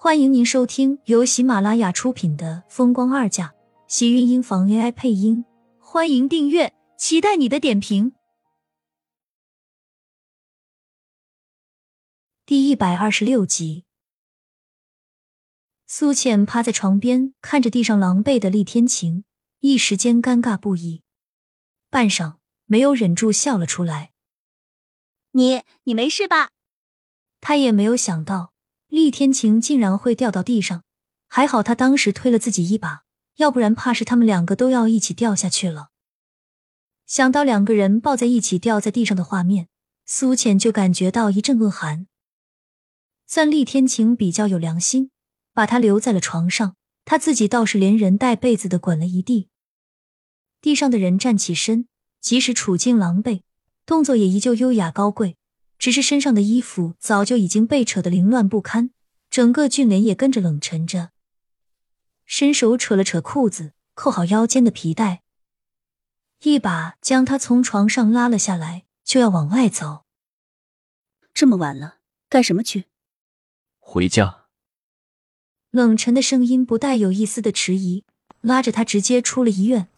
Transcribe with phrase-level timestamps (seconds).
[0.00, 3.48] 欢迎您收听由喜马拉雅出品的《风光二嫁》，
[3.88, 5.44] 喜运音房 AI 配音。
[5.80, 8.12] 欢迎订阅，期待你的点评。
[12.46, 13.86] 第一百二十六集，
[15.88, 19.24] 苏浅趴在床边，看着地上狼狈的厉天晴，
[19.58, 21.02] 一时间尴尬不已，
[21.90, 22.36] 半晌
[22.66, 24.12] 没有忍住笑了出来。
[25.32, 26.50] 你你没事吧？
[27.40, 28.52] 他也没有想到。
[28.88, 30.82] 厉天晴竟然会掉到地上，
[31.28, 33.04] 还好他当时推了自己一把，
[33.36, 35.90] 要不然怕是他们两个都要一起掉下去了。
[37.06, 39.68] 想到两个人抱在一起掉在地上的画面，
[40.04, 42.06] 苏浅就感觉到一阵恶寒。
[43.26, 45.10] 算厉天晴比较有良心，
[45.54, 49.48] 把他留在了床上，他自己倒是连人带被子的滚了一地。
[50.60, 51.88] 地上的人站起身，
[52.20, 53.40] 即使处境狼狈，
[53.86, 55.37] 动作也依旧优雅高贵。
[55.78, 58.90] 只是身上的衣服早就已经被扯得凌乱不堪，
[59.30, 61.10] 整个俊脸也跟着冷沉着。
[62.26, 65.22] 伸手扯了扯裤子，扣好腰间的皮带，
[66.42, 70.04] 一把将他从床上拉了下来，就要往外走。
[71.32, 72.86] 这么晚了，干什么去？
[73.78, 74.46] 回家。
[75.70, 78.04] 冷沉的声音不带有一丝的迟疑，
[78.40, 79.88] 拉着他直接出了医院。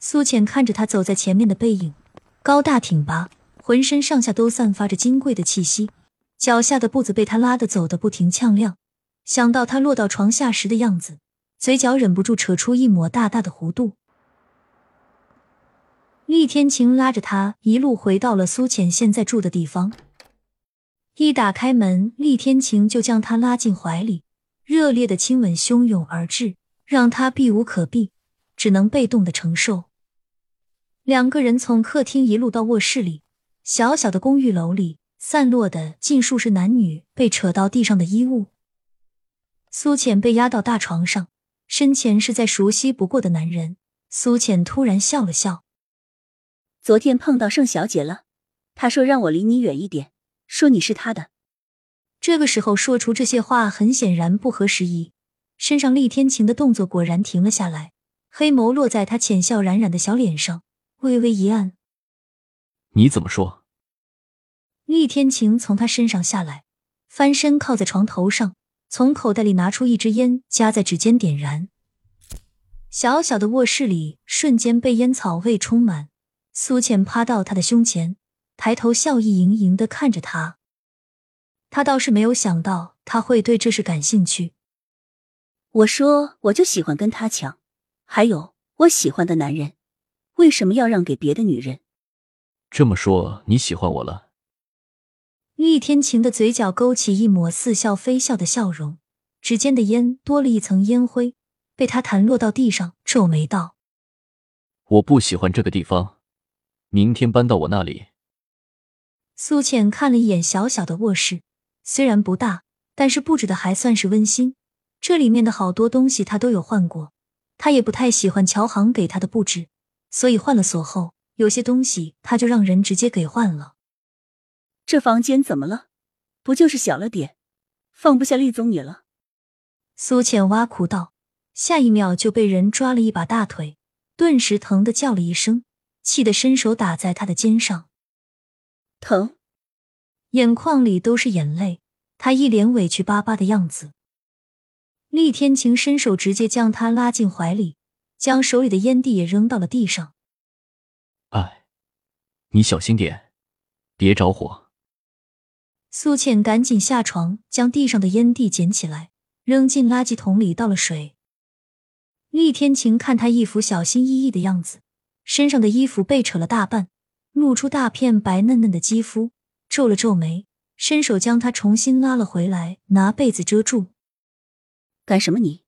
[0.00, 1.94] 苏浅看着他走在前面的背影，
[2.42, 3.30] 高大挺拔。
[3.66, 5.90] 浑身上下都散发着金贵的气息，
[6.38, 8.76] 脚下的步子被他拉得走得不停呛亮。
[9.24, 11.18] 想到他落到床下时的样子，
[11.58, 13.94] 嘴角忍不住扯出一抹大大的弧度。
[16.26, 19.92] 厉天晴拉着他一路回到了苏浅现在住的地方，
[21.16, 24.22] 一打开门，厉天晴就将他拉进怀里，
[24.64, 28.12] 热烈的亲吻汹涌而至，让他避无可避，
[28.56, 29.86] 只能被动的承受。
[31.02, 33.22] 两个人从客厅一路到卧室里。
[33.66, 38.46] 小小的公寓楼里，散落的尽数是男女被扯到地上的衣物。
[39.72, 41.26] 苏浅被压到大床上，
[41.66, 43.76] 身前是再熟悉不过的男人。
[44.08, 45.64] 苏浅突然笑了笑
[46.80, 48.22] ：“昨天碰到盛小姐了，
[48.76, 50.12] 她说让我离你远一点，
[50.46, 51.30] 说你是她的。”
[52.22, 55.10] 这个时候说出这些话，很显然不合时宜。
[55.58, 57.90] 身上厉天晴的动作果然停了下来，
[58.30, 60.62] 黑眸落在他浅笑冉冉的小脸上，
[61.00, 61.72] 微微一暗。
[62.96, 63.62] 你怎么说？
[64.86, 66.64] 厉天晴从他身上下来，
[67.10, 68.56] 翻身靠在床头上，
[68.88, 71.68] 从口袋里拿出一支烟，夹在指尖点燃。
[72.88, 76.08] 小小的卧室里瞬间被烟草味充满。
[76.54, 78.16] 苏浅趴到他的胸前，
[78.56, 80.56] 抬头笑意盈盈的看着他。
[81.68, 84.54] 他倒是没有想到他会对这事感兴趣。
[85.70, 87.58] 我说，我就喜欢跟他抢。
[88.06, 89.74] 还有，我喜欢的男人，
[90.36, 91.80] 为什么要让给别的女人？
[92.70, 94.28] 这么说你喜欢我了？
[95.54, 98.98] 厉天晴的嘴角勾起一抹似笑非笑的笑容，
[99.40, 101.34] 指尖的烟多了一层烟灰，
[101.74, 103.76] 被他弹落到地上，皱眉道
[104.84, 106.18] ：“我不喜欢这个地方，
[106.90, 108.08] 明天搬到我那里。”
[109.34, 111.40] 苏浅看了一眼小小的卧室，
[111.82, 114.54] 虽然不大，但是布置的还算是温馨。
[115.00, 117.12] 这里面的好多东西他都有换过，
[117.56, 119.68] 他也不太喜欢乔航给他的布置，
[120.10, 121.14] 所以换了锁后。
[121.36, 123.76] 有些东西他就让人直接给换了。
[124.84, 125.86] 这房间怎么了？
[126.42, 127.36] 不就是小了点，
[127.92, 129.04] 放不下厉总你了？
[129.96, 131.12] 苏浅挖苦道，
[131.54, 133.78] 下一秒就被人抓了一把大腿，
[134.16, 135.64] 顿时疼的叫了一声，
[136.02, 137.88] 气得伸手打在他的肩上。
[139.00, 139.36] 疼，
[140.30, 141.80] 眼眶里都是眼泪，
[142.16, 143.92] 他一脸委屈巴巴的样子。
[145.08, 147.76] 厉天晴伸手直接将他拉进怀里，
[148.18, 150.14] 将手里的烟蒂也扔到了地上。
[152.46, 153.32] 哎，你小心点，
[153.96, 154.70] 别着火。
[155.90, 159.10] 苏倩赶紧下床，将地上的烟蒂捡起来，
[159.44, 161.16] 扔进垃圾桶里，倒了水。
[162.30, 164.80] 厉天晴看他一副小心翼翼的样子，
[165.24, 166.88] 身上的衣服被扯了大半，
[167.32, 169.30] 露出大片白嫩嫩的肌肤，
[169.68, 170.46] 皱了皱眉，
[170.76, 173.86] 伸手将他重新拉了回来，拿被子遮住。
[175.04, 175.64] 干什么你？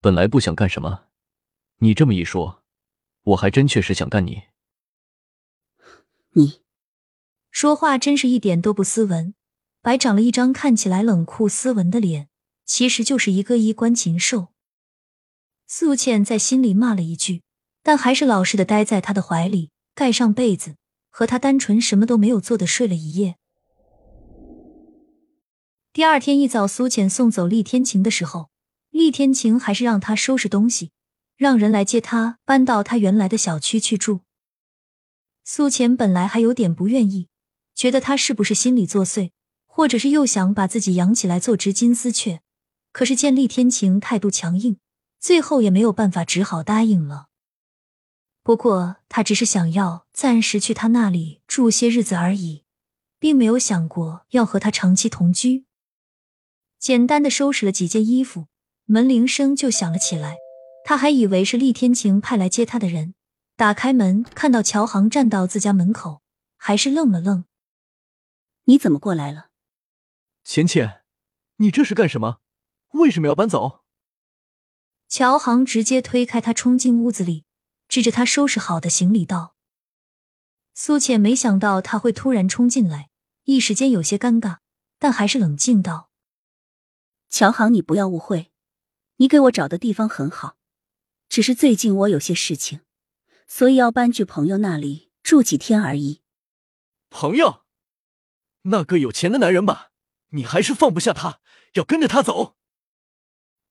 [0.00, 1.06] 本来不想干什么，
[1.78, 2.62] 你这么一说，
[3.22, 4.42] 我还真确实想干你。
[6.34, 6.62] 你
[7.50, 9.34] 说话真是一点都不斯文，
[9.82, 12.28] 白长了一张看起来冷酷斯文的脸，
[12.64, 14.48] 其实就是一个衣冠禽兽。
[15.66, 17.42] 素倩在心里骂了一句，
[17.82, 20.76] 但还是老实的待在他的怀里，盖上被子，
[21.10, 23.36] 和他单纯什么都没有做的睡了一夜。
[25.92, 28.48] 第二天一早，苏浅送走厉天晴的时候，
[28.88, 30.92] 厉天晴还是让他收拾东西，
[31.36, 34.20] 让人来接他搬到他原来的小区去住。
[35.44, 37.28] 苏浅本来还有点不愿意，
[37.74, 39.30] 觉得他是不是心理作祟，
[39.66, 42.40] 或者是又想把自己养起来做只金丝雀。
[42.92, 44.76] 可是见厉天晴态度强硬，
[45.18, 47.28] 最后也没有办法，只好答应了。
[48.42, 52.64] 不过他只是想要暂时去他那里住些日子而已，
[53.18, 55.64] 并没有想过要和他长期同居。
[56.78, 58.48] 简单的收拾了几件衣服，
[58.84, 60.36] 门铃声就响了起来。
[60.84, 63.14] 他还以为是厉天晴派来接他的人，
[63.62, 66.20] 打开门看到乔航站到自家门口，
[66.56, 67.44] 还是愣了愣
[68.66, 69.50] ：“你怎么过来了？”
[70.42, 71.04] 浅浅，
[71.58, 72.40] 你这是干什么？
[72.94, 73.84] 为什么要搬走？
[75.06, 77.44] 乔航直接推开他，冲进屋子里，
[77.86, 79.54] 指着他收拾好的行李道
[80.74, 83.10] ：“苏浅，没想到他会突然冲进来，
[83.44, 84.58] 一时间有些尴尬，
[84.98, 86.10] 但还是冷静道
[87.30, 88.50] ：‘乔航，你不要误会，
[89.18, 90.56] 你给我找的地方很好。’”
[91.30, 92.80] 只是最近我有些事情，
[93.46, 96.22] 所以要搬去朋友那里住几天而已。
[97.10, 97.64] 朋友，
[98.62, 99.90] 那个有钱的男人吧？
[100.30, 101.40] 你还是放不下他，
[101.74, 102.56] 要跟着他走？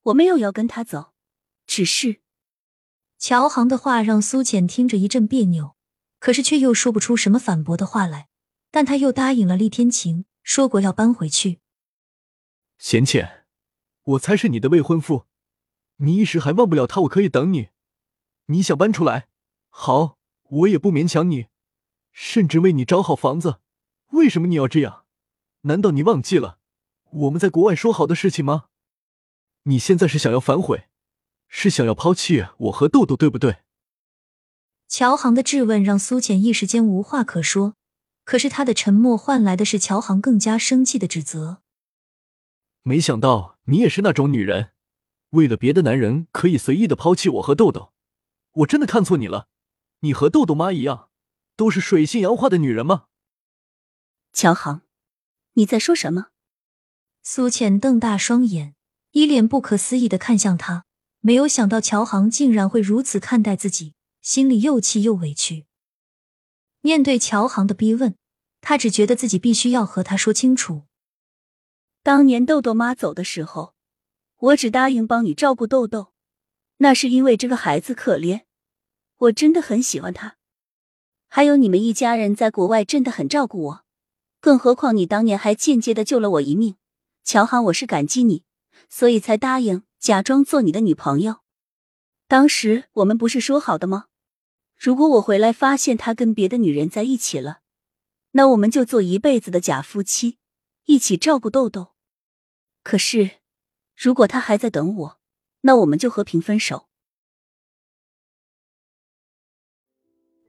[0.04, 1.14] 我没有要跟他走，
[1.66, 2.22] 只是
[3.18, 5.76] 乔航的话让苏浅听着一阵别扭，
[6.20, 8.30] 可是却又说不出什么反驳的话来。
[8.70, 11.60] 但他又答应了厉天晴，说过要搬回去。
[12.78, 13.46] 贤浅，
[14.04, 15.28] 我才是你的未婚夫。
[15.98, 17.70] 你一时还忘不了他，我可以等你。
[18.46, 19.28] 你想搬出来，
[19.74, 21.48] 好，我也不勉强你，
[22.12, 23.60] 甚至为你找好房子。
[24.12, 25.06] 为什么你要这样？
[25.62, 26.60] 难道你忘记了
[27.12, 28.66] 我们在国外说好的事情吗？
[29.64, 30.90] 你现在是想要反悔，
[31.48, 33.58] 是想要抛弃我和豆豆，对不对？
[34.88, 37.76] 乔航的质问让苏浅一时间无话可说，
[38.26, 41.62] 可是他的沉默换来的是乔航更加生气的指责。
[42.84, 44.72] 没想到你也是那种女人。
[45.30, 47.94] 为了别的男人可以随意的抛弃我和豆豆，
[48.52, 49.48] 我真的看错你了。
[50.02, 51.10] 你和豆豆妈一样，
[51.56, 53.06] 都是水性杨花的女人吗？
[54.34, 54.82] 乔航，
[55.54, 56.28] 你在说什么？
[57.24, 58.76] 苏浅瞪大双眼，
[59.12, 60.86] 一脸不可思议的看向他，
[61.20, 65.66] 没有想到乔航竟然会如此看待自己，心里又气又委屈。
[66.82, 68.16] 面对乔航的逼问，
[68.62, 70.84] 他只觉得自己必须要和他说清楚。
[72.04, 73.76] 当年豆豆妈走的时候。
[74.42, 76.14] 我只答应帮你照顾豆豆，
[76.78, 78.46] 那是因为这个孩子可怜，
[79.22, 80.38] 我真的很喜欢他。
[81.28, 83.86] 还有你们一家人在国外真的很照顾我，
[84.40, 86.76] 更何况你当年还间接的救了我一命。
[87.24, 88.44] 乔航，我是感激你，
[88.90, 91.42] 所以才答应假装做你的女朋友。
[92.28, 94.06] 当时我们不是说好的吗？
[94.76, 97.60] 如果我回来发现他跟别的女人在一起了，
[98.32, 100.40] 那我们就做一辈子的假夫妻，
[100.86, 101.94] 一起照顾豆豆。
[102.84, 103.42] 可是。
[103.94, 105.20] 如果他还在等我，
[105.62, 106.90] 那我们就和平分手。